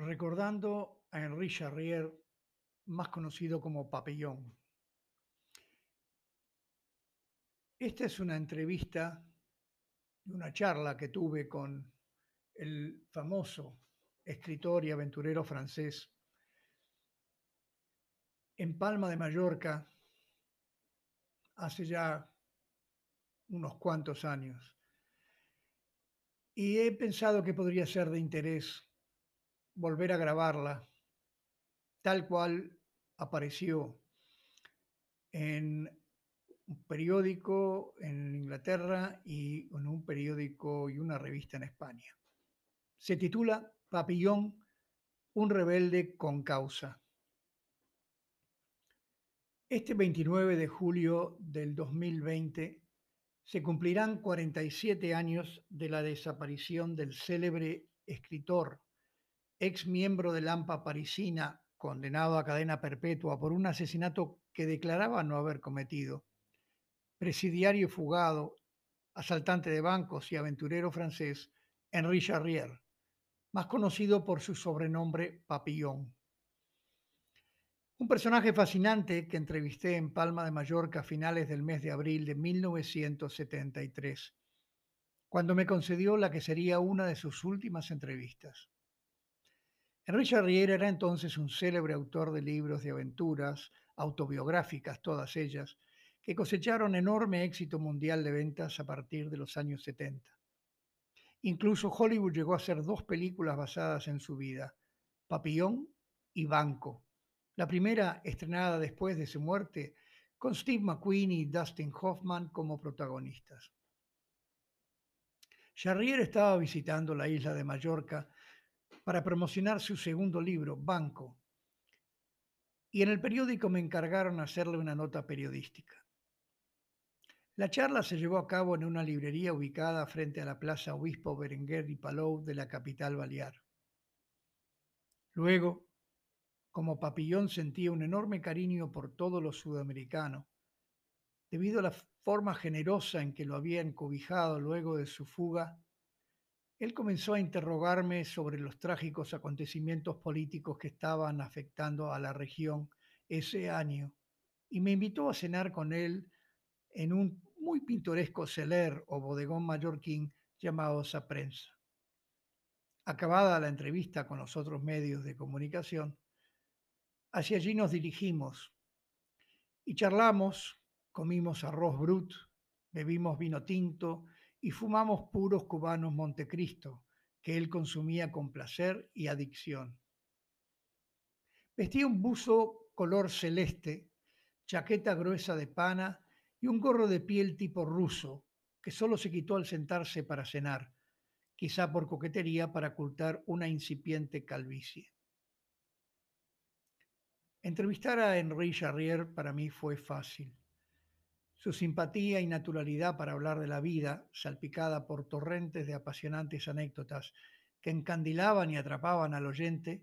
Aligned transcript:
recordando 0.00 1.04
a 1.10 1.20
Henri 1.20 1.48
Charrier, 1.48 2.10
más 2.86 3.08
conocido 3.08 3.60
como 3.60 3.88
Papillon. 3.88 4.56
Esta 7.78 8.04
es 8.04 8.20
una 8.20 8.36
entrevista, 8.36 9.24
una 10.26 10.52
charla 10.52 10.96
que 10.96 11.08
tuve 11.08 11.48
con 11.48 11.92
el 12.54 13.06
famoso 13.10 13.78
escritor 14.24 14.84
y 14.84 14.90
aventurero 14.90 15.42
francés 15.44 16.10
en 18.56 18.76
Palma 18.76 19.08
de 19.08 19.16
Mallorca 19.16 19.88
hace 21.56 21.86
ya 21.86 22.30
unos 23.48 23.78
cuantos 23.78 24.24
años. 24.26 24.76
Y 26.54 26.78
he 26.78 26.92
pensado 26.92 27.42
que 27.42 27.54
podría 27.54 27.86
ser 27.86 28.10
de 28.10 28.18
interés 28.18 28.89
volver 29.74 30.12
a 30.12 30.16
grabarla 30.16 30.88
tal 32.02 32.26
cual 32.26 32.78
apareció 33.16 34.00
en 35.32 35.88
un 36.66 36.84
periódico 36.84 37.94
en 37.98 38.34
Inglaterra 38.34 39.20
y 39.24 39.68
en 39.74 39.86
un 39.86 40.04
periódico 40.04 40.88
y 40.88 40.98
una 40.98 41.18
revista 41.18 41.56
en 41.56 41.64
España. 41.64 42.16
Se 42.96 43.16
titula 43.16 43.72
Papillón, 43.88 44.64
un 45.34 45.50
rebelde 45.50 46.16
con 46.16 46.42
causa. 46.42 47.00
Este 49.68 49.94
29 49.94 50.56
de 50.56 50.66
julio 50.66 51.36
del 51.38 51.74
2020 51.74 52.80
se 53.44 53.62
cumplirán 53.62 54.20
47 54.20 55.14
años 55.14 55.64
de 55.68 55.88
la 55.88 56.02
desaparición 56.02 56.94
del 56.94 57.14
célebre 57.14 57.86
escritor, 58.06 58.80
ex 59.60 59.86
miembro 59.86 60.32
del 60.32 60.48
AMPA 60.48 60.82
parisina, 60.82 61.60
condenado 61.76 62.38
a 62.38 62.44
cadena 62.44 62.80
perpetua 62.80 63.38
por 63.38 63.52
un 63.52 63.66
asesinato 63.66 64.40
que 64.54 64.64
declaraba 64.64 65.22
no 65.22 65.36
haber 65.36 65.60
cometido, 65.60 66.24
presidiario 67.18 67.90
fugado, 67.90 68.56
asaltante 69.12 69.68
de 69.68 69.82
bancos 69.82 70.32
y 70.32 70.36
aventurero 70.36 70.90
francés, 70.90 71.52
Henri 71.92 72.22
Charrier, 72.22 72.80
más 73.52 73.66
conocido 73.66 74.24
por 74.24 74.40
su 74.40 74.54
sobrenombre 74.54 75.42
Papillon. 75.46 76.10
Un 77.98 78.08
personaje 78.08 78.54
fascinante 78.54 79.28
que 79.28 79.36
entrevisté 79.36 79.96
en 79.96 80.14
Palma 80.14 80.42
de 80.42 80.52
Mallorca 80.52 81.00
a 81.00 81.02
finales 81.02 81.50
del 81.50 81.62
mes 81.62 81.82
de 81.82 81.90
abril 81.90 82.24
de 82.24 82.34
1973, 82.34 84.34
cuando 85.28 85.54
me 85.54 85.66
concedió 85.66 86.16
la 86.16 86.30
que 86.30 86.40
sería 86.40 86.80
una 86.80 87.04
de 87.04 87.14
sus 87.14 87.44
últimas 87.44 87.90
entrevistas. 87.90 88.70
Henri 90.10 90.24
Charrier 90.24 90.70
era 90.70 90.88
entonces 90.88 91.38
un 91.38 91.48
célebre 91.48 91.94
autor 91.94 92.32
de 92.32 92.42
libros 92.42 92.82
de 92.82 92.90
aventuras, 92.90 93.70
autobiográficas 93.94 95.00
todas 95.00 95.36
ellas, 95.36 95.78
que 96.20 96.34
cosecharon 96.34 96.96
enorme 96.96 97.44
éxito 97.44 97.78
mundial 97.78 98.24
de 98.24 98.32
ventas 98.32 98.80
a 98.80 98.84
partir 98.84 99.30
de 99.30 99.36
los 99.36 99.56
años 99.56 99.84
70. 99.84 100.28
Incluso 101.42 101.90
Hollywood 101.90 102.32
llegó 102.32 102.54
a 102.54 102.56
hacer 102.56 102.82
dos 102.82 103.04
películas 103.04 103.56
basadas 103.56 104.08
en 104.08 104.18
su 104.18 104.36
vida, 104.36 104.74
Papillón 105.28 105.88
y 106.34 106.44
Banco, 106.46 107.04
la 107.54 107.68
primera 107.68 108.20
estrenada 108.24 108.80
después 108.80 109.16
de 109.16 109.28
su 109.28 109.40
muerte, 109.40 109.94
con 110.36 110.56
Steve 110.56 110.82
McQueen 110.82 111.30
y 111.30 111.44
Dustin 111.44 111.92
Hoffman 111.94 112.48
como 112.48 112.80
protagonistas. 112.80 113.70
Charrier 115.72 116.18
estaba 116.18 116.58
visitando 116.58 117.14
la 117.14 117.28
isla 117.28 117.54
de 117.54 117.62
Mallorca 117.62 118.28
para 119.04 119.22
promocionar 119.22 119.80
su 119.80 119.96
segundo 119.96 120.40
libro, 120.40 120.76
Banco, 120.76 121.38
y 122.92 123.02
en 123.02 123.08
el 123.08 123.20
periódico 123.20 123.68
me 123.68 123.80
encargaron 123.80 124.40
hacerle 124.40 124.76
una 124.76 124.94
nota 124.94 125.26
periodística. 125.26 125.94
La 127.56 127.70
charla 127.70 128.02
se 128.02 128.16
llevó 128.16 128.38
a 128.38 128.46
cabo 128.46 128.74
en 128.74 128.84
una 128.84 129.02
librería 129.02 129.52
ubicada 129.52 130.06
frente 130.06 130.40
a 130.40 130.44
la 130.44 130.58
Plaza 130.58 130.94
Obispo 130.94 131.36
Berenguer 131.36 131.88
y 131.90 131.96
Palou 131.96 132.42
de 132.42 132.54
la 132.54 132.66
capital 132.66 133.16
balear. 133.16 133.54
Luego, 135.34 135.86
como 136.72 136.98
Papillón 136.98 137.48
sentía 137.48 137.92
un 137.92 138.02
enorme 138.02 138.40
cariño 138.40 138.90
por 138.90 139.14
todo 139.14 139.40
lo 139.40 139.52
sudamericano, 139.52 140.48
debido 141.50 141.80
a 141.80 141.82
la 141.82 141.94
forma 142.24 142.54
generosa 142.54 143.22
en 143.22 143.34
que 143.34 143.44
lo 143.44 143.56
habían 143.56 143.92
cobijado 143.92 144.58
luego 144.60 144.96
de 144.96 145.06
su 145.06 145.26
fuga, 145.26 145.78
él 146.80 146.94
comenzó 146.94 147.34
a 147.34 147.40
interrogarme 147.40 148.24
sobre 148.24 148.58
los 148.58 148.80
trágicos 148.80 149.34
acontecimientos 149.34 150.16
políticos 150.16 150.78
que 150.78 150.88
estaban 150.88 151.42
afectando 151.42 152.10
a 152.10 152.18
la 152.18 152.32
región 152.32 152.88
ese 153.28 153.68
año 153.68 154.12
y 154.70 154.80
me 154.80 154.92
invitó 154.92 155.28
a 155.28 155.34
cenar 155.34 155.72
con 155.72 155.92
él 155.92 156.26
en 156.94 157.12
un 157.12 157.42
muy 157.58 157.80
pintoresco 157.80 158.46
celer 158.46 159.04
o 159.08 159.20
bodegón 159.20 159.66
mallorquín 159.66 160.32
llamado 160.58 161.04
Saprensa. 161.04 161.68
Acabada 163.04 163.60
la 163.60 163.68
entrevista 163.68 164.26
con 164.26 164.38
los 164.38 164.56
otros 164.56 164.82
medios 164.82 165.22
de 165.22 165.36
comunicación, 165.36 166.16
Hacia 167.32 167.58
allí 167.58 167.74
nos 167.74 167.92
dirigimos 167.92 168.72
y 169.84 169.94
charlamos, 169.94 170.80
comimos 171.12 171.62
arroz 171.62 171.96
brut, 171.96 172.32
bebimos 172.90 173.38
vino 173.38 173.62
tinto 173.62 174.26
y 174.60 174.70
fumamos 174.70 175.30
puros 175.32 175.64
cubanos 175.64 176.12
Montecristo, 176.12 177.04
que 177.40 177.56
él 177.56 177.68
consumía 177.68 178.30
con 178.30 178.52
placer 178.52 179.10
y 179.14 179.28
adicción. 179.28 179.98
Vestía 181.76 182.06
un 182.06 182.20
buzo 182.20 182.90
color 182.94 183.30
celeste, 183.30 184.10
chaqueta 184.66 185.14
gruesa 185.14 185.56
de 185.56 185.66
pana 185.66 186.20
y 186.60 186.66
un 186.66 186.78
gorro 186.78 187.08
de 187.08 187.20
piel 187.20 187.56
tipo 187.56 187.86
ruso, 187.86 188.44
que 188.82 188.90
solo 188.90 189.16
se 189.16 189.30
quitó 189.30 189.56
al 189.56 189.64
sentarse 189.64 190.22
para 190.22 190.44
cenar, 190.44 190.92
quizá 191.56 191.90
por 191.90 192.06
coquetería 192.06 192.70
para 192.70 192.88
ocultar 192.88 193.42
una 193.46 193.66
incipiente 193.68 194.44
calvicie. 194.44 195.12
Entrevistar 197.62 198.18
a 198.18 198.38
Henri 198.38 198.72
Charrier 198.72 199.32
para 199.32 199.52
mí 199.52 199.68
fue 199.68 199.96
fácil. 199.96 200.59
Su 201.62 201.74
simpatía 201.74 202.40
y 202.40 202.46
naturalidad 202.46 203.18
para 203.18 203.32
hablar 203.32 203.60
de 203.60 203.66
la 203.66 203.82
vida, 203.82 204.26
salpicada 204.32 205.06
por 205.06 205.28
torrentes 205.28 205.86
de 205.86 205.92
apasionantes 205.92 206.68
anécdotas 206.68 207.34
que 207.82 207.90
encandilaban 207.90 208.70
y 208.70 208.78
atrapaban 208.78 209.34
al 209.34 209.44
oyente, 209.44 210.02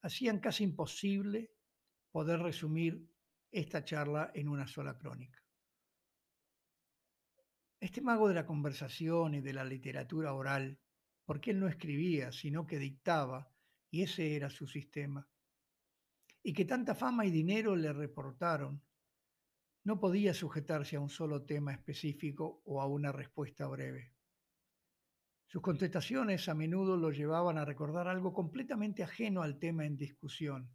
hacían 0.00 0.40
casi 0.40 0.64
imposible 0.64 1.52
poder 2.10 2.40
resumir 2.40 3.06
esta 3.50 3.84
charla 3.84 4.30
en 4.34 4.48
una 4.48 4.66
sola 4.66 4.96
crónica. 4.96 5.44
Este 7.78 8.00
mago 8.00 8.28
de 8.28 8.34
la 8.34 8.46
conversación 8.46 9.34
y 9.34 9.42
de 9.42 9.52
la 9.52 9.64
literatura 9.66 10.32
oral, 10.32 10.78
porque 11.26 11.50
él 11.50 11.60
no 11.60 11.68
escribía, 11.68 12.32
sino 12.32 12.66
que 12.66 12.78
dictaba, 12.78 13.52
y 13.90 14.04
ese 14.04 14.36
era 14.36 14.48
su 14.48 14.66
sistema, 14.66 15.28
y 16.42 16.54
que 16.54 16.64
tanta 16.64 16.94
fama 16.94 17.26
y 17.26 17.30
dinero 17.30 17.76
le 17.76 17.92
reportaron, 17.92 18.82
no 19.84 19.98
podía 19.98 20.32
sujetarse 20.32 20.96
a 20.96 21.00
un 21.00 21.08
solo 21.08 21.44
tema 21.44 21.72
específico 21.72 22.62
o 22.64 22.80
a 22.80 22.86
una 22.86 23.12
respuesta 23.12 23.66
breve. 23.66 24.14
Sus 25.46 25.60
contestaciones 25.60 26.48
a 26.48 26.54
menudo 26.54 26.96
lo 26.96 27.10
llevaban 27.10 27.58
a 27.58 27.64
recordar 27.64 28.08
algo 28.08 28.32
completamente 28.32 29.02
ajeno 29.02 29.42
al 29.42 29.58
tema 29.58 29.84
en 29.84 29.96
discusión, 29.96 30.70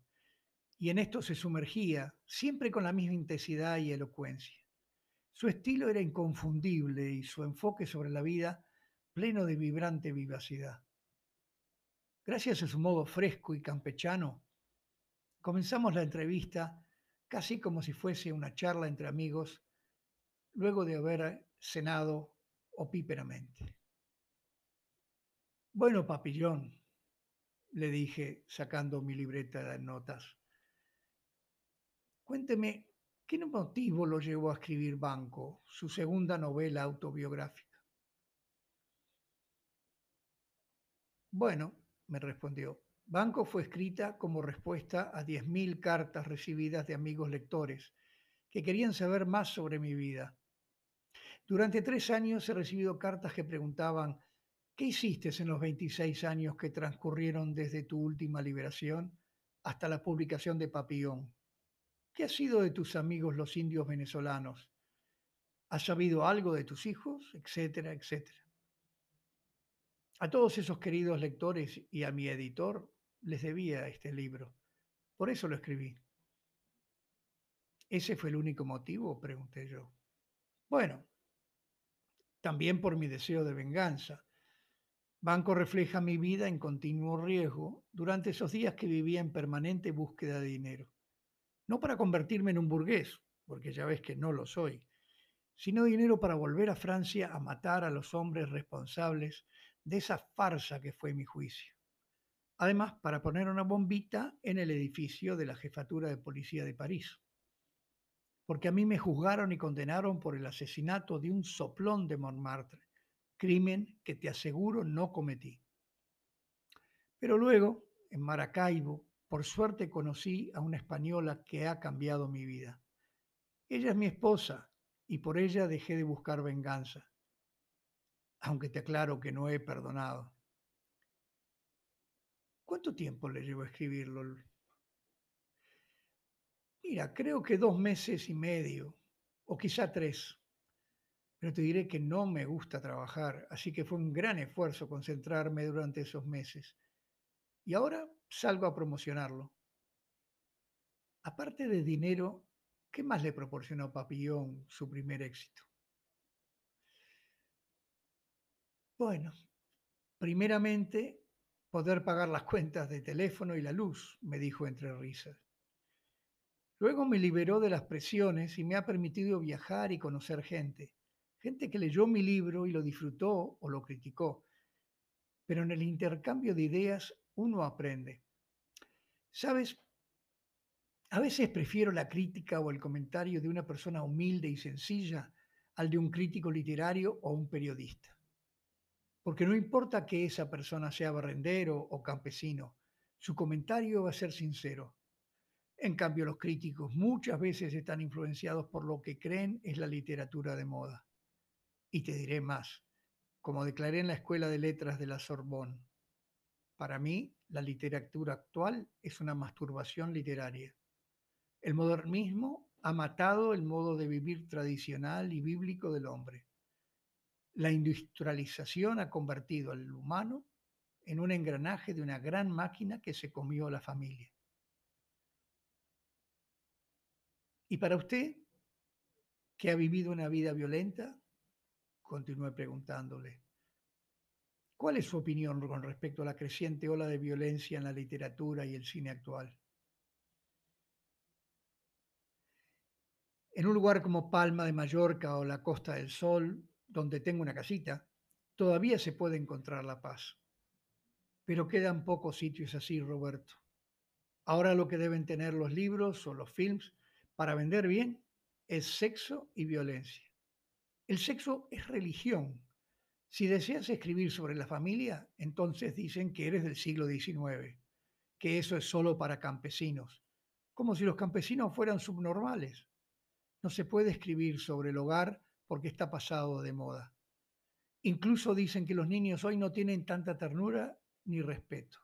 y 0.77 0.89
en 0.89 0.99
esto 0.99 1.21
se 1.21 1.33
sumergía, 1.33 2.13
siempre 2.25 2.69
con 2.69 2.83
la 2.83 2.93
misma 2.93 3.15
intensidad 3.15 3.77
y 3.77 3.91
elocuencia. 3.91 4.63
Su 5.33 5.47
estilo 5.47 5.89
era 5.89 6.01
inconfundible 6.01 7.09
y 7.09 7.23
su 7.23 7.43
enfoque 7.43 7.85
sobre 7.85 8.09
la 8.09 8.21
vida 8.21 8.63
pleno 9.13 9.45
de 9.45 9.55
vibrante 9.55 10.11
vivacidad. 10.11 10.83
Gracias 12.25 12.61
a 12.61 12.67
su 12.67 12.77
modo 12.77 13.05
fresco 13.05 13.55
y 13.55 13.61
campechano, 13.61 14.43
Comenzamos 15.47 15.95
la 15.95 16.01
entrevista 16.01 16.85
casi 17.27 17.59
como 17.59 17.81
si 17.81 17.93
fuese 17.93 18.31
una 18.31 18.53
charla 18.53 18.87
entre 18.87 19.07
amigos, 19.07 19.63
luego 20.53 20.85
de 20.85 20.95
haber 20.95 21.45
cenado 21.59 22.33
opíperamente. 22.77 23.75
Bueno, 25.73 26.07
papillón, 26.07 26.81
le 27.71 27.91
dije 27.91 28.43
sacando 28.47 29.01
mi 29.01 29.13
libreta 29.13 29.61
de 29.61 29.79
notas, 29.79 30.37
cuénteme, 32.23 32.87
¿qué 33.27 33.37
motivo 33.45 34.05
lo 34.05 34.19
llevó 34.19 34.51
a 34.51 34.55
escribir 34.55 34.97
Banco, 34.97 35.61
su 35.67 35.89
segunda 35.89 36.37
novela 36.37 36.83
autobiográfica? 36.83 37.77
Bueno, 41.31 41.75
me 42.07 42.19
respondió, 42.19 42.81
Banco 43.09 43.45
fue 43.45 43.61
escrita 43.61 44.17
como 44.17 44.41
respuesta 44.41 45.11
a 45.13 45.23
10.000 45.23 45.79
cartas 45.79 46.27
recibidas 46.27 46.85
de 46.85 46.93
amigos 46.93 47.29
lectores 47.29 47.93
que 48.51 48.61
querían 48.61 48.93
saber 48.93 49.25
más 49.25 49.47
sobre 49.53 49.79
mi 49.79 49.95
vida. 49.95 50.35
Durante 51.47 51.81
tres 51.81 52.09
años 52.09 52.47
he 52.49 52.53
recibido 52.53 52.99
cartas 52.99 53.33
que 53.33 53.45
preguntaban, 53.45 54.19
¿Qué 54.75 54.85
hiciste 54.85 55.29
en 55.39 55.47
los 55.47 55.59
26 55.59 56.23
años 56.25 56.55
que 56.55 56.69
transcurrieron 56.69 57.55
desde 57.55 57.81
tu 57.81 57.99
última 57.99 58.43
liberación 58.43 59.17
hasta 59.63 59.87
la 59.87 60.03
publicación 60.03 60.59
de 60.59 60.67
Papillón? 60.67 61.33
¿Qué 62.13 62.25
ha 62.25 62.29
sido 62.29 62.61
de 62.61 62.69
tus 62.69 62.95
amigos 62.95 63.35
los 63.35 63.57
indios 63.57 63.87
venezolanos? 63.87 64.69
¿Has 65.69 65.83
sabido 65.83 66.27
algo 66.27 66.53
de 66.53 66.63
tus 66.63 66.85
hijos? 66.85 67.33
Etcétera, 67.33 67.91
etcétera. 67.91 68.39
A 70.19 70.29
todos 70.29 70.57
esos 70.59 70.77
queridos 70.77 71.21
lectores 71.21 71.81
y 71.89 72.03
a 72.03 72.11
mi 72.11 72.27
editor 72.27 72.93
les 73.27 73.41
debía 73.41 73.87
este 73.87 74.11
libro. 74.13 74.53
Por 75.17 75.29
eso 75.29 75.49
lo 75.49 75.55
escribí. 75.55 75.99
¿Ese 77.89 78.15
fue 78.15 78.29
el 78.29 78.37
único 78.37 78.63
motivo? 78.63 79.19
pregunté 79.19 79.67
yo. 79.67 79.91
Bueno, 80.69 81.05
también 82.39 82.79
por 82.79 82.95
mi 82.95 83.07
deseo 83.07 83.43
de 83.43 83.53
venganza. 83.53 84.23
Banco 85.19 85.53
refleja 85.55 85.99
mi 85.99 86.17
vida 86.17 86.47
en 86.47 86.57
continuo 86.57 87.17
riesgo 87.17 87.83
durante 87.91 88.29
esos 88.29 88.53
días 88.53 88.75
que 88.75 88.87
vivía 88.87 89.19
en 89.19 89.33
permanente 89.33 89.91
búsqueda 89.91 90.39
de 90.39 90.47
dinero. 90.47 90.87
No 91.67 91.81
para 91.81 91.97
convertirme 91.97 92.51
en 92.51 92.59
un 92.59 92.69
burgués, 92.69 93.19
porque 93.45 93.73
ya 93.73 93.85
ves 93.85 93.99
que 93.99 94.15
no 94.15 94.31
lo 94.31 94.45
soy, 94.45 94.81
sino 95.57 95.83
dinero 95.83 96.17
para 96.17 96.35
volver 96.35 96.69
a 96.69 96.77
Francia 96.77 97.33
a 97.33 97.39
matar 97.39 97.83
a 97.83 97.89
los 97.89 98.13
hombres 98.13 98.49
responsables 98.49 99.45
de 99.83 99.97
esa 99.97 100.17
farsa 100.17 100.79
que 100.79 100.93
fue 100.93 101.13
mi 101.13 101.25
juicio. 101.25 101.76
Además, 102.59 102.93
para 103.01 103.21
poner 103.21 103.47
una 103.47 103.61
bombita 103.61 104.33
en 104.41 104.57
el 104.57 104.71
edificio 104.71 105.35
de 105.35 105.45
la 105.45 105.55
Jefatura 105.55 106.09
de 106.09 106.17
Policía 106.17 106.65
de 106.65 106.73
París. 106.73 107.19
Porque 108.45 108.67
a 108.67 108.71
mí 108.71 108.85
me 108.85 108.97
juzgaron 108.97 109.51
y 109.51 109.57
condenaron 109.57 110.19
por 110.19 110.35
el 110.35 110.45
asesinato 110.45 111.19
de 111.19 111.29
un 111.29 111.43
soplón 111.43 112.07
de 112.07 112.17
Montmartre, 112.17 112.87
crimen 113.35 113.99
que 114.03 114.15
te 114.15 114.29
aseguro 114.29 114.83
no 114.83 115.11
cometí. 115.11 115.61
Pero 117.19 117.37
luego, 117.37 117.85
en 118.09 118.21
Maracaibo, 118.21 119.05
por 119.27 119.43
suerte 119.43 119.89
conocí 119.89 120.49
a 120.55 120.61
una 120.61 120.77
española 120.77 121.43
que 121.43 121.67
ha 121.67 121.79
cambiado 121.79 122.27
mi 122.27 122.45
vida. 122.45 122.81
Ella 123.69 123.91
es 123.91 123.95
mi 123.95 124.05
esposa 124.07 124.71
y 125.05 125.19
por 125.19 125.37
ella 125.37 125.67
dejé 125.67 125.95
de 125.95 126.03
buscar 126.03 126.41
venganza, 126.41 127.05
aunque 128.39 128.69
te 128.69 128.79
aclaro 128.79 129.19
que 129.19 129.31
no 129.31 129.49
he 129.49 129.59
perdonado. 129.59 130.36
¿Cuánto 132.77 132.93
tiempo 132.93 133.27
le 133.27 133.41
llevo 133.41 133.63
a 133.63 133.65
escribirlo? 133.65 134.21
Mira, 136.83 137.11
creo 137.11 137.41
que 137.41 137.57
dos 137.57 137.75
meses 137.75 138.29
y 138.29 138.35
medio, 138.35 138.99
o 139.45 139.57
quizá 139.57 139.91
tres. 139.91 140.39
Pero 141.39 141.51
te 141.51 141.63
diré 141.63 141.87
que 141.87 141.99
no 141.99 142.27
me 142.27 142.45
gusta 142.45 142.79
trabajar, 142.79 143.47
así 143.49 143.73
que 143.73 143.83
fue 143.83 143.97
un 143.97 144.13
gran 144.13 144.37
esfuerzo 144.37 144.87
concentrarme 144.87 145.65
durante 145.65 146.01
esos 146.01 146.23
meses. 146.27 146.77
Y 147.65 147.73
ahora 147.73 148.07
salgo 148.29 148.67
a 148.67 148.75
promocionarlo. 148.75 149.51
Aparte 151.23 151.67
de 151.67 151.81
dinero, 151.81 152.45
¿qué 152.91 153.01
más 153.01 153.23
le 153.23 153.33
proporcionó 153.33 153.91
Papillón 153.91 154.65
su 154.67 154.87
primer 154.87 155.23
éxito? 155.23 155.63
Bueno, 158.99 159.33
primeramente, 160.19 161.26
poder 161.69 162.03
pagar 162.03 162.29
las 162.29 162.43
cuentas 162.43 162.89
de 162.89 163.01
teléfono 163.01 163.55
y 163.55 163.61
la 163.61 163.71
luz, 163.71 164.17
me 164.21 164.39
dijo 164.39 164.67
entre 164.67 164.95
risas. 164.97 165.37
Luego 166.79 167.05
me 167.05 167.19
liberó 167.19 167.59
de 167.59 167.69
las 167.69 167.83
presiones 167.83 168.57
y 168.59 168.63
me 168.63 168.75
ha 168.75 168.85
permitido 168.85 169.39
viajar 169.39 169.91
y 169.91 169.97
conocer 169.97 170.43
gente 170.43 170.91
gente 171.39 171.69
que 171.69 171.79
leyó 171.79 172.07
mi 172.07 172.21
libro 172.21 172.65
y 172.65 172.71
lo 172.71 172.81
disfrutó 172.81 173.57
o 173.59 173.69
lo 173.69 173.81
criticó, 173.81 174.45
pero 175.45 175.63
en 175.63 175.71
el 175.71 175.81
intercambio 175.81 176.53
de 176.53 176.63
ideas 176.63 177.13
uno 177.35 177.63
aprende. 177.63 178.23
¿Sabes? 179.31 179.79
A 181.11 181.19
veces 181.19 181.49
prefiero 181.49 181.91
la 181.91 182.09
crítica 182.09 182.59
o 182.59 182.69
el 182.71 182.79
comentario 182.79 183.39
de 183.39 183.47
una 183.47 183.65
persona 183.65 184.03
humilde 184.03 184.49
y 184.49 184.57
sencilla 184.57 185.31
al 185.75 185.89
de 185.89 185.97
un 185.97 186.09
crítico 186.09 186.51
literario 186.51 187.17
o 187.21 187.31
un 187.31 187.47
periodista. 187.47 188.16
Porque 189.27 189.45
no 189.45 189.57
importa 189.57 190.05
que 190.05 190.23
esa 190.23 190.49
persona 190.49 190.89
sea 190.89 191.11
barrendero 191.11 191.77
o 191.77 192.01
campesino, 192.01 192.77
su 193.17 193.35
comentario 193.35 194.03
va 194.03 194.11
a 194.11 194.13
ser 194.13 194.31
sincero. 194.31 194.95
En 195.75 195.97
cambio, 195.97 196.23
los 196.23 196.37
críticos 196.37 196.95
muchas 196.95 197.37
veces 197.37 197.73
están 197.73 197.99
influenciados 197.99 198.67
por 198.67 198.85
lo 198.85 199.01
que 199.01 199.19
creen 199.19 199.59
es 199.65 199.77
la 199.79 199.87
literatura 199.87 200.55
de 200.55 200.63
moda. 200.63 201.05
Y 201.91 202.03
te 202.03 202.13
diré 202.13 202.39
más, 202.39 202.85
como 203.41 203.65
declaré 203.65 203.99
en 203.99 204.07
la 204.07 204.13
Escuela 204.13 204.47
de 204.47 204.59
Letras 204.59 204.97
de 204.97 205.07
la 205.07 205.19
Sorbonne, 205.19 205.77
para 206.77 206.97
mí 206.97 207.35
la 207.49 207.61
literatura 207.61 208.31
actual 208.31 208.87
es 209.01 209.19
una 209.19 209.35
masturbación 209.35 210.13
literaria. 210.13 210.73
El 211.61 211.73
modernismo 211.73 212.69
ha 212.79 212.93
matado 212.93 213.53
el 213.53 213.63
modo 213.63 213.97
de 213.97 214.07
vivir 214.07 214.47
tradicional 214.47 215.33
y 215.33 215.41
bíblico 215.41 215.91
del 215.91 216.05
hombre. 216.05 216.46
La 217.57 217.71
industrialización 217.71 218.99
ha 218.99 219.09
convertido 219.09 219.71
al 219.71 219.91
humano 219.91 220.45
en 221.05 221.19
un 221.19 221.31
engranaje 221.31 221.93
de 221.93 222.03
una 222.03 222.19
gran 222.19 222.51
máquina 222.51 223.01
que 223.01 223.13
se 223.13 223.31
comió 223.31 223.69
la 223.69 223.81
familia. 223.81 224.31
¿Y 227.69 227.77
para 227.77 227.95
usted, 227.95 228.35
que 229.57 229.71
ha 229.71 229.75
vivido 229.75 230.11
una 230.11 230.27
vida 230.27 230.53
violenta, 230.53 231.19
continué 232.03 232.51
preguntándole. 232.51 233.41
¿Cuál 234.75 234.97
es 234.97 235.07
su 235.07 235.17
opinión 235.17 235.59
con 235.67 235.81
respecto 235.81 236.21
a 236.21 236.25
la 236.25 236.35
creciente 236.35 236.87
ola 236.87 237.07
de 237.07 237.17
violencia 237.17 237.79
en 237.79 237.85
la 237.85 237.91
literatura 237.91 238.65
y 238.67 238.75
el 238.75 238.85
cine 238.85 239.09
actual? 239.09 239.57
En 243.51 243.65
un 243.65 243.73
lugar 243.73 244.03
como 244.03 244.29
Palma 244.29 244.65
de 244.65 244.73
Mallorca 244.73 245.37
o 245.37 245.43
la 245.43 245.63
Costa 245.63 245.95
del 245.95 246.11
Sol, 246.11 246.63
donde 246.97 247.19
tengo 247.19 247.43
una 247.43 247.53
casita, 247.53 248.07
todavía 248.55 248.97
se 248.97 249.11
puede 249.11 249.37
encontrar 249.37 249.85
la 249.85 250.01
paz. 250.01 250.39
Pero 251.45 251.67
quedan 251.67 252.03
pocos 252.03 252.39
sitios 252.39 252.73
así, 252.73 252.99
Roberto. 252.99 253.53
Ahora 254.45 254.73
lo 254.73 254.87
que 254.87 254.97
deben 254.97 255.27
tener 255.27 255.53
los 255.53 255.71
libros 255.71 256.25
o 256.25 256.33
los 256.33 256.51
films 256.51 256.95
para 257.35 257.53
vender 257.53 257.87
bien 257.87 258.23
es 258.67 258.87
sexo 258.87 259.51
y 259.53 259.65
violencia. 259.65 260.23
El 261.05 261.19
sexo 261.19 261.67
es 261.69 261.87
religión. 261.87 262.59
Si 263.29 263.45
deseas 263.45 263.89
escribir 263.89 264.31
sobre 264.31 264.55
la 264.55 264.65
familia, 264.65 265.29
entonces 265.37 265.95
dicen 265.95 266.33
que 266.33 266.47
eres 266.47 266.63
del 266.63 266.75
siglo 266.75 267.05
XIX, 267.05 267.77
que 268.39 268.57
eso 268.57 268.75
es 268.75 268.89
solo 268.89 269.19
para 269.19 269.39
campesinos, 269.39 270.23
como 270.73 270.95
si 270.95 271.03
los 271.03 271.15
campesinos 271.15 271.75
fueran 271.75 271.99
subnormales. 271.99 272.87
No 273.61 273.69
se 273.69 273.85
puede 273.85 274.09
escribir 274.09 274.59
sobre 274.59 274.89
el 274.89 274.97
hogar 274.97 275.46
porque 275.67 275.89
está 275.89 276.09
pasado 276.09 276.61
de 276.61 276.73
moda. 276.73 277.13
Incluso 278.03 278.55
dicen 278.55 278.85
que 278.85 278.95
los 278.95 279.07
niños 279.07 279.43
hoy 279.43 279.57
no 279.57 279.71
tienen 279.71 280.05
tanta 280.05 280.37
ternura 280.37 280.97
ni 281.25 281.41
respeto. 281.41 281.99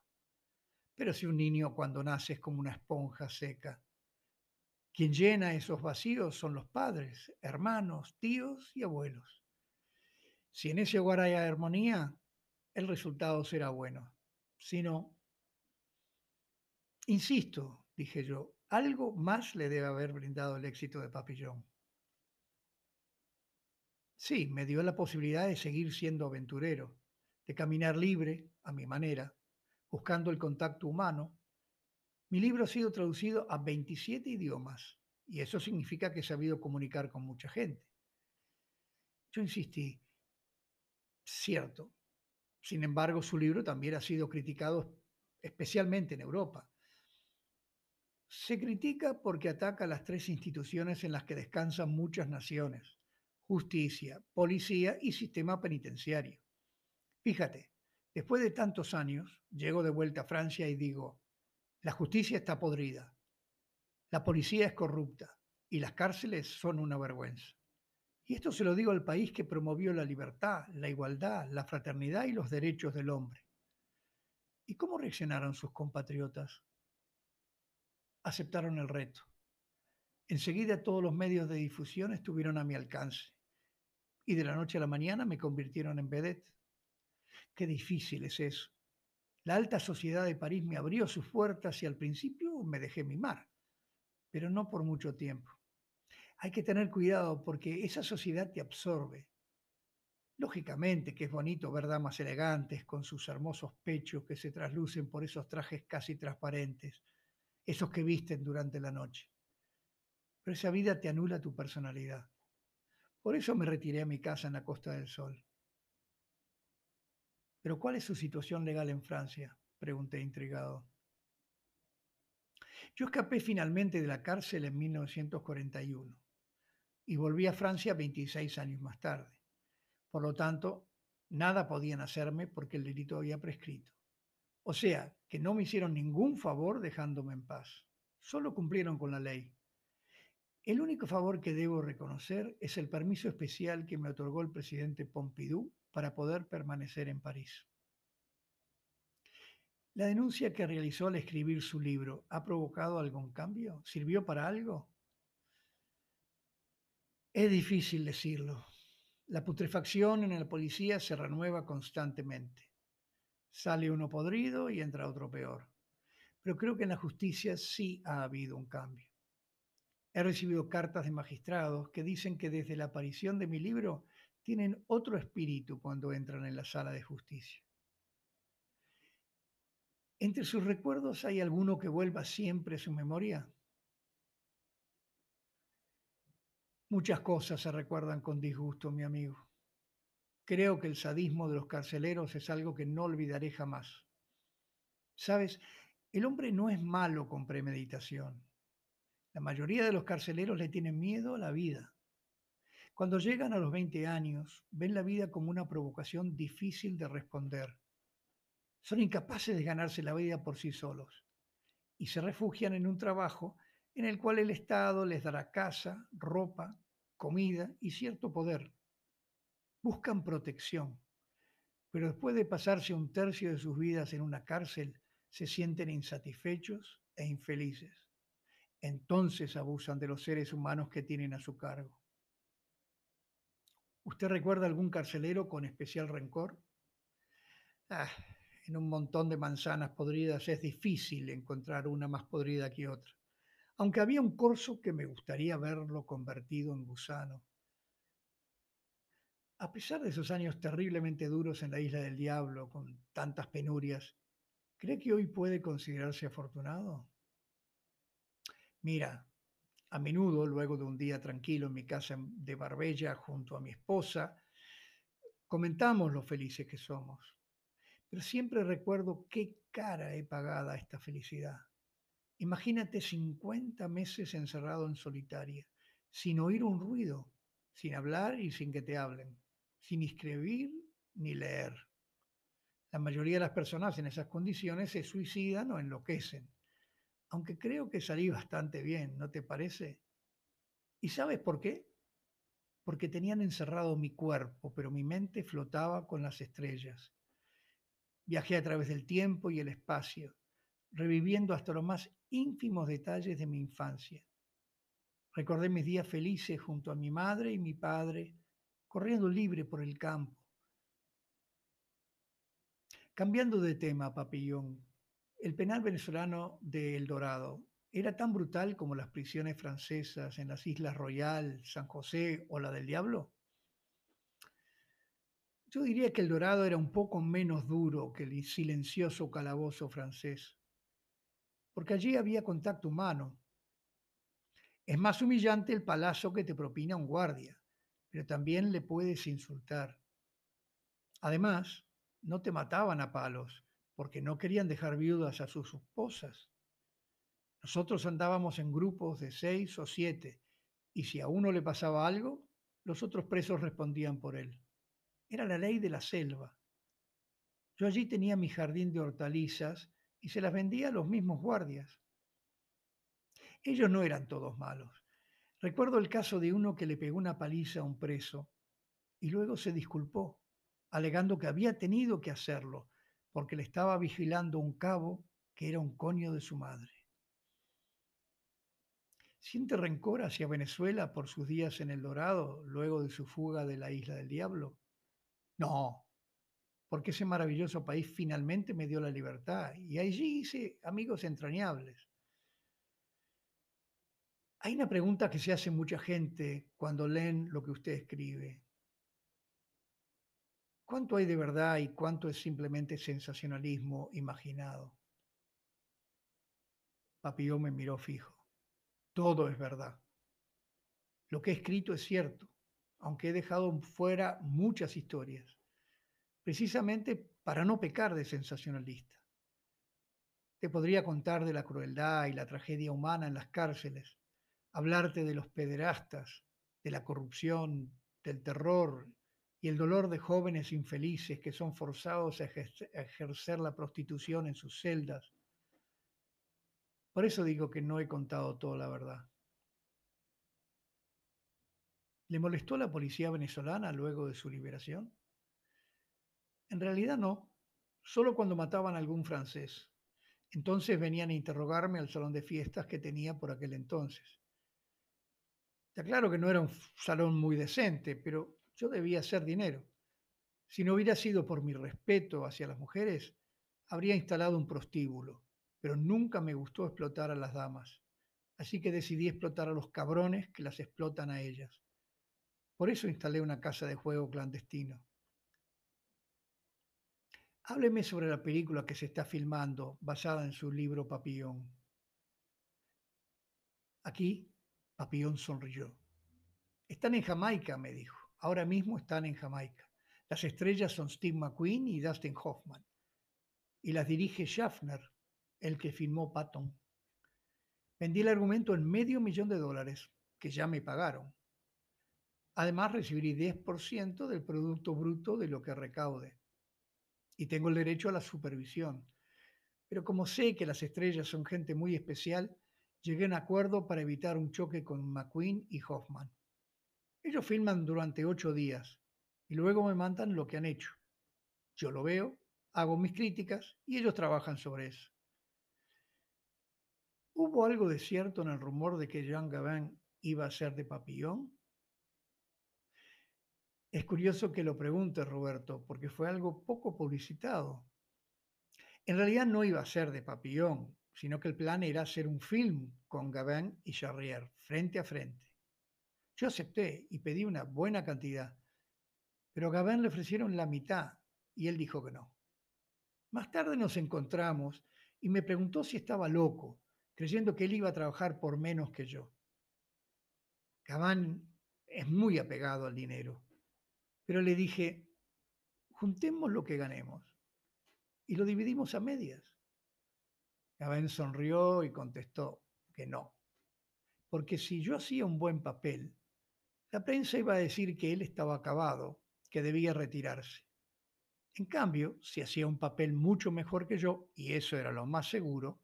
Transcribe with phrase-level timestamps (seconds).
[0.95, 3.81] Pero si un niño cuando nace es como una esponja seca,
[4.91, 9.43] quien llena esos vacíos son los padres, hermanos, tíos y abuelos.
[10.51, 12.13] Si en ese hogar hay armonía,
[12.75, 14.13] el resultado será bueno.
[14.59, 15.15] Si no,
[17.07, 21.65] insisto, dije yo, algo más le debe haber brindado el éxito de Papillón.
[24.15, 26.95] Sí, me dio la posibilidad de seguir siendo aventurero,
[27.45, 29.35] de caminar libre, a mi manera,
[29.89, 31.37] buscando el contacto humano
[32.33, 37.11] mi libro ha sido traducido a 27 idiomas y eso significa que he sabido comunicar
[37.11, 37.85] con mucha gente.
[39.31, 40.01] Yo insistí,
[41.23, 41.93] cierto.
[42.59, 44.97] Sin embargo, su libro también ha sido criticado
[45.43, 46.67] especialmente en Europa.
[48.27, 52.97] Se critica porque ataca las tres instituciones en las que descansan muchas naciones,
[53.47, 56.39] justicia, policía y sistema penitenciario.
[57.23, 57.71] Fíjate,
[58.13, 61.19] después de tantos años, llego de vuelta a Francia y digo,
[61.81, 63.13] la justicia está podrida,
[64.11, 65.37] la policía es corrupta
[65.69, 67.55] y las cárceles son una vergüenza.
[68.25, 72.23] Y esto se lo digo al país que promovió la libertad, la igualdad, la fraternidad
[72.25, 73.41] y los derechos del hombre.
[74.65, 76.63] ¿Y cómo reaccionaron sus compatriotas?
[78.23, 79.21] Aceptaron el reto.
[80.29, 83.32] Enseguida todos los medios de difusión estuvieron a mi alcance
[84.25, 86.45] y de la noche a la mañana me convirtieron en vedette.
[87.53, 88.69] Qué difícil es eso.
[89.45, 93.49] La alta sociedad de París me abrió sus puertas y al principio me dejé mimar,
[94.31, 95.51] pero no por mucho tiempo.
[96.37, 99.27] Hay que tener cuidado porque esa sociedad te absorbe.
[100.37, 105.23] Lógicamente que es bonito ver damas elegantes con sus hermosos pechos que se traslucen por
[105.23, 107.03] esos trajes casi transparentes,
[107.65, 109.29] esos que visten durante la noche.
[110.43, 112.32] Pero esa vida te anula tu personalidad.
[113.23, 115.41] Por eso me retiré a mi casa en la Costa del Sol.
[117.61, 119.57] ¿Pero cuál es su situación legal en Francia?
[119.79, 120.85] Pregunté intrigado.
[122.95, 126.13] Yo escapé finalmente de la cárcel en 1941
[127.05, 129.31] y volví a Francia 26 años más tarde.
[130.11, 130.89] Por lo tanto,
[131.29, 133.89] nada podían hacerme porque el delito había prescrito.
[134.63, 137.85] O sea, que no me hicieron ningún favor dejándome en paz.
[138.19, 139.49] Solo cumplieron con la ley.
[140.65, 145.05] El único favor que debo reconocer es el permiso especial que me otorgó el presidente
[145.05, 147.67] Pompidou para poder permanecer en París.
[149.95, 153.81] ¿La denuncia que realizó al escribir su libro ha provocado algún cambio?
[153.83, 154.89] ¿Sirvió para algo?
[157.33, 158.65] Es difícil decirlo.
[159.27, 162.71] La putrefacción en la policía se renueva constantemente.
[163.51, 165.67] Sale uno podrido y entra otro peor.
[166.41, 169.12] Pero creo que en la justicia sí ha habido un cambio.
[170.13, 174.05] He recibido cartas de magistrados que dicen que desde la aparición de mi libro
[174.43, 177.63] tienen otro espíritu cuando entran en la sala de justicia.
[180.19, 183.47] ¿Entre sus recuerdos hay alguno que vuelva siempre a su memoria?
[186.89, 189.47] Muchas cosas se recuerdan con disgusto, mi amigo.
[190.45, 194.05] Creo que el sadismo de los carceleros es algo que no olvidaré jamás.
[195.15, 195.59] Sabes,
[196.11, 198.43] el hombre no es malo con premeditación.
[199.33, 201.91] La mayoría de los carceleros le tienen miedo a la vida.
[202.93, 207.75] Cuando llegan a los 20 años, ven la vida como una provocación difícil de responder.
[208.83, 211.25] Son incapaces de ganarse la vida por sí solos
[211.97, 213.57] y se refugian en un trabajo
[213.95, 216.77] en el cual el Estado les dará casa, ropa,
[217.17, 218.71] comida y cierto poder.
[219.81, 221.01] Buscan protección,
[221.89, 227.01] pero después de pasarse un tercio de sus vidas en una cárcel, se sienten insatisfechos
[227.15, 228.02] e infelices
[228.83, 231.99] entonces abusan de los seres humanos que tienen a su cargo.
[234.05, 236.57] ¿Usted recuerda algún carcelero con especial rencor?
[237.89, 238.09] Ah,
[238.67, 243.13] en un montón de manzanas podridas es difícil encontrar una más podrida que otra,
[243.77, 247.43] aunque había un corso que me gustaría verlo convertido en gusano.
[249.65, 254.15] A pesar de esos años terriblemente duros en la isla del diablo, con tantas penurias,
[254.77, 257.12] ¿cree que hoy puede considerarse afortunado?
[258.83, 259.25] Mira,
[259.91, 263.69] a menudo, luego de un día tranquilo en mi casa de Barbella junto a mi
[263.69, 264.35] esposa,
[265.47, 267.33] comentamos lo felices que somos.
[268.09, 271.57] Pero siempre recuerdo qué cara he pagado a esta felicidad.
[272.39, 275.65] Imagínate 50 meses encerrado en solitaria,
[276.09, 277.31] sin oír un ruido,
[277.71, 279.39] sin hablar y sin que te hablen,
[279.79, 280.71] sin escribir
[281.15, 281.73] ni leer.
[282.91, 286.52] La mayoría de las personas en esas condiciones se suicidan o enloquecen
[287.33, 289.99] aunque creo que salí bastante bien, ¿no te parece?
[291.01, 291.89] ¿Y sabes por qué?
[292.83, 297.11] Porque tenían encerrado mi cuerpo, pero mi mente flotaba con las estrellas.
[298.27, 300.35] Viajé a través del tiempo y el espacio,
[300.91, 304.23] reviviendo hasta los más ínfimos detalles de mi infancia.
[305.33, 308.35] Recordé mis días felices junto a mi madre y mi padre,
[308.87, 310.37] corriendo libre por el campo.
[313.15, 314.85] Cambiando de tema, papillón,
[315.43, 320.65] el penal venezolano de El Dorado era tan brutal como las prisiones francesas en las
[320.65, 323.33] Islas Royal, San José o la del Diablo.
[325.67, 330.57] Yo diría que El Dorado era un poco menos duro que el silencioso calabozo francés,
[331.73, 333.37] porque allí había contacto humano.
[334.85, 337.61] Es más humillante el palazo que te propina un guardia,
[338.09, 339.99] pero también le puedes insultar.
[341.19, 341.85] Además,
[342.21, 346.49] no te mataban a palos, porque no querían dejar viudas a sus esposas.
[347.61, 350.41] Nosotros andábamos en grupos de seis o siete,
[350.93, 352.43] y si a uno le pasaba algo,
[352.83, 354.59] los otros presos respondían por él.
[355.29, 356.55] Era la ley de la selva.
[357.77, 362.01] Yo allí tenía mi jardín de hortalizas y se las vendía a los mismos guardias.
[363.63, 365.03] Ellos no eran todos malos.
[365.59, 368.49] Recuerdo el caso de uno que le pegó una paliza a un preso
[369.21, 370.41] y luego se disculpó,
[370.91, 372.92] alegando que había tenido que hacerlo
[373.33, 376.91] porque le estaba vigilando un cabo que era un coño de su madre.
[379.39, 383.75] ¿Siente rencor hacia Venezuela por sus días en El Dorado luego de su fuga de
[383.75, 384.77] la isla del Diablo?
[385.57, 386.05] No,
[386.87, 392.09] porque ese maravilloso país finalmente me dio la libertad y allí hice amigos entrañables.
[394.59, 398.62] Hay una pregunta que se hace mucha gente cuando leen lo que usted escribe.
[400.93, 404.93] ¿Cuánto hay de verdad y cuánto es simplemente sensacionalismo imaginado?
[407.19, 408.37] Papillon me miró fijo.
[409.11, 409.99] Todo es verdad.
[411.31, 412.47] Lo que he escrito es cierto,
[412.99, 415.57] aunque he dejado fuera muchas historias,
[416.43, 419.19] precisamente para no pecar de sensacionalista.
[420.59, 424.19] Te podría contar de la crueldad y la tragedia humana en las cárceles,
[424.73, 426.45] hablarte de los pederastas,
[426.83, 427.91] de la corrupción,
[428.23, 429.07] del terror
[429.63, 434.81] y el dolor de jóvenes infelices que son forzados a ejercer la prostitución en sus
[434.81, 435.33] celdas.
[437.13, 439.25] Por eso digo que no he contado toda la verdad.
[442.27, 445.13] ¿Le molestó la policía venezolana luego de su liberación?
[446.69, 447.49] En realidad no,
[448.03, 449.89] solo cuando mataban a algún francés.
[450.51, 454.41] Entonces venían a interrogarme al salón de fiestas que tenía por aquel entonces.
[455.87, 459.83] Está claro que no era un salón muy decente, pero yo debía hacer dinero.
[460.67, 463.35] Si no hubiera sido por mi respeto hacia las mujeres,
[463.89, 465.43] habría instalado un prostíbulo,
[465.79, 468.01] pero nunca me gustó explotar a las damas.
[468.57, 471.81] Así que decidí explotar a los cabrones que las explotan a ellas.
[472.75, 475.03] Por eso instalé una casa de juego clandestino.
[477.65, 481.71] Hábleme sobre la película que se está filmando basada en su libro Papillón.
[484.03, 484.51] Aquí
[484.95, 485.95] Papillón sonrió.
[486.87, 488.22] Están en Jamaica, me dijo.
[488.43, 489.89] Ahora mismo están en Jamaica.
[490.27, 492.85] Las estrellas son Steve McQueen y Dustin Hoffman.
[493.81, 494.99] Y las dirige Schaffner,
[495.61, 496.77] el que filmó Patton.
[497.97, 501.33] Vendí el argumento en medio millón de dólares, que ya me pagaron.
[502.55, 506.37] Además, recibiré 10% del producto bruto de lo que recaude.
[507.37, 509.07] Y tengo el derecho a la supervisión.
[509.87, 512.53] Pero como sé que las estrellas son gente muy especial,
[513.03, 516.29] llegué a un acuerdo para evitar un choque con McQueen y Hoffman.
[517.23, 518.99] Ellos filman durante ocho días
[519.47, 520.91] y luego me mandan lo que han hecho.
[521.75, 522.37] Yo lo veo,
[522.73, 525.09] hago mis críticas y ellos trabajan sobre eso.
[527.33, 530.85] ¿Hubo algo de cierto en el rumor de que Jean Gabin iba a ser de
[530.85, 531.57] papillón?
[533.91, 537.85] Es curioso que lo pregunte Roberto, porque fue algo poco publicitado.
[539.05, 542.39] En realidad no iba a ser de papillón, sino que el plan era hacer un
[542.39, 545.52] film con Gabin y Charrier, frente a frente.
[546.35, 548.55] Yo acepté y pedí una buena cantidad,
[549.53, 551.13] pero a Gabin le ofrecieron la mitad
[551.55, 552.33] y él dijo que no.
[553.31, 554.83] Más tarde nos encontramos
[555.21, 556.81] y me preguntó si estaba loco,
[557.15, 559.31] creyendo que él iba a trabajar por menos que yo.
[560.85, 561.53] Gabin
[561.87, 563.43] es muy apegado al dinero,
[564.25, 565.07] pero le dije,
[565.89, 567.23] juntemos lo que ganemos
[568.25, 569.43] y lo dividimos a medias.
[570.79, 573.35] Gabén sonrió y contestó que no,
[574.29, 576.13] porque si yo hacía un buen papel,
[576.93, 580.61] la prensa iba a decir que él estaba acabado, que debía retirarse.
[581.55, 585.27] En cambio, si hacía un papel mucho mejor que yo, y eso era lo más
[585.27, 585.81] seguro,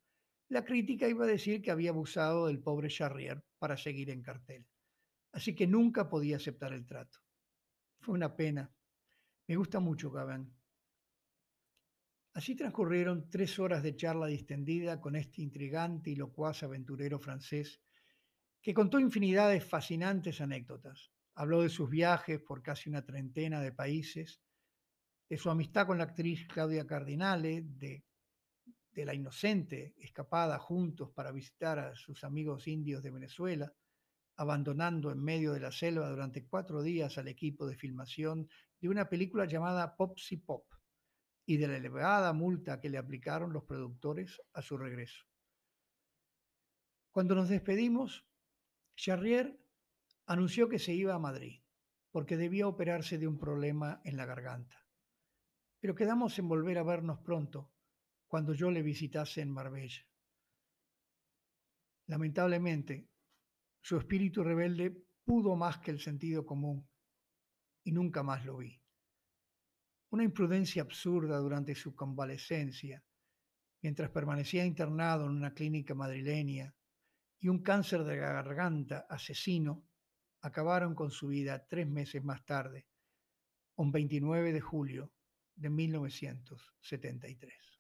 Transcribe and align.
la 0.49 0.63
crítica 0.63 1.07
iba 1.07 1.25
a 1.25 1.27
decir 1.27 1.63
que 1.63 1.71
había 1.71 1.89
abusado 1.89 2.45
del 2.45 2.59
pobre 2.59 2.89
Charrier 2.89 3.43
para 3.57 3.75
seguir 3.75 4.11
en 4.11 4.21
cartel. 4.21 4.67
Así 5.31 5.55
que 5.55 5.65
nunca 5.65 6.07
podía 6.07 6.35
aceptar 6.35 6.73
el 6.73 6.85
trato. 6.85 7.17
Fue 8.01 8.13
una 8.13 8.35
pena. 8.35 8.71
Me 9.47 9.55
gusta 9.55 9.79
mucho 9.79 10.11
Gabin. 10.11 10.55
Así 12.35 12.53
transcurrieron 12.53 13.31
tres 13.31 13.57
horas 13.57 13.81
de 13.81 13.95
charla 13.95 14.27
distendida 14.27 15.01
con 15.01 15.15
este 15.15 15.41
intrigante 15.41 16.11
y 16.11 16.15
locuaz 16.15 16.61
aventurero 16.61 17.17
francés 17.19 17.81
que 18.61 18.73
contó 18.73 18.99
infinidad 18.99 19.49
de 19.49 19.61
fascinantes 19.61 20.41
anécdotas. 20.41 21.11
Habló 21.35 21.61
de 21.61 21.69
sus 21.69 21.89
viajes 21.89 22.41
por 22.41 22.61
casi 22.61 22.89
una 22.89 23.05
treintena 23.05 23.61
de 23.61 23.71
países, 23.71 24.41
de 25.29 25.37
su 25.37 25.49
amistad 25.49 25.87
con 25.87 25.99
la 25.99 26.05
actriz 26.05 26.47
Claudia 26.47 26.85
Cardinale, 26.85 27.61
de, 27.63 28.03
de 28.91 29.05
la 29.05 29.13
inocente 29.13 29.95
escapada 29.97 30.57
juntos 30.57 31.11
para 31.11 31.31
visitar 31.31 31.79
a 31.79 31.95
sus 31.95 32.23
amigos 32.23 32.67
indios 32.67 33.01
de 33.01 33.11
Venezuela, 33.11 33.73
abandonando 34.35 35.11
en 35.11 35.23
medio 35.23 35.53
de 35.53 35.59
la 35.59 35.71
selva 35.71 36.09
durante 36.09 36.45
cuatro 36.45 36.81
días 36.81 37.17
al 37.17 37.27
equipo 37.27 37.67
de 37.67 37.75
filmación 37.75 38.49
de 38.79 38.89
una 38.89 39.07
película 39.07 39.45
llamada 39.45 39.95
Popsy 39.95 40.37
Pop 40.37 40.65
y 41.45 41.57
de 41.57 41.67
la 41.67 41.77
elevada 41.77 42.31
multa 42.33 42.79
que 42.79 42.89
le 42.89 42.97
aplicaron 42.97 43.51
los 43.51 43.63
productores 43.63 44.41
a 44.53 44.61
su 44.61 44.77
regreso. 44.77 45.25
Cuando 47.11 47.35
nos 47.35 47.49
despedimos, 47.49 48.28
Charrier 49.01 49.57
anunció 50.25 50.67
que 50.67 50.77
se 50.77 50.93
iba 50.93 51.15
a 51.15 51.19
Madrid 51.19 51.61
porque 52.11 52.35
debía 52.35 52.67
operarse 52.67 53.17
de 53.17 53.27
un 53.27 53.37
problema 53.37 54.01
en 54.03 54.17
la 54.17 54.25
garganta. 54.25 54.85
Pero 55.79 55.95
quedamos 55.95 56.37
en 56.37 56.49
volver 56.49 56.77
a 56.77 56.83
vernos 56.83 57.19
pronto 57.19 57.71
cuando 58.27 58.53
yo 58.53 58.69
le 58.71 58.81
visitase 58.81 59.39
en 59.39 59.51
Marbella. 59.51 60.05
Lamentablemente, 62.07 63.07
su 63.79 63.95
espíritu 63.97 64.43
rebelde 64.43 64.91
pudo 65.23 65.55
más 65.55 65.77
que 65.77 65.91
el 65.91 65.99
sentido 65.99 66.45
común 66.45 66.85
y 67.85 67.93
nunca 67.93 68.21
más 68.21 68.43
lo 68.43 68.57
vi 68.57 68.81
una 70.11 70.23
imprudencia 70.23 70.81
absurda 70.81 71.37
durante 71.37 71.75
su 71.75 71.95
convalecencia, 71.95 73.03
mientras 73.81 74.09
permanecía 74.09 74.65
internado 74.65 75.25
en 75.25 75.31
una 75.31 75.53
clínica 75.53 75.93
madrileña, 75.93 76.73
y 77.39 77.47
un 77.47 77.59
cáncer 77.59 78.03
de 78.03 78.17
garganta 78.17 79.05
asesino 79.09 79.85
acabaron 80.41 80.95
con 80.95 81.11
su 81.11 81.27
vida 81.27 81.67
tres 81.67 81.87
meses 81.87 82.23
más 82.23 82.43
tarde, 82.45 82.87
un 83.75 83.91
29 83.91 84.53
de 84.53 84.61
julio 84.61 85.11
de 85.55 85.69
1973. 85.69 87.78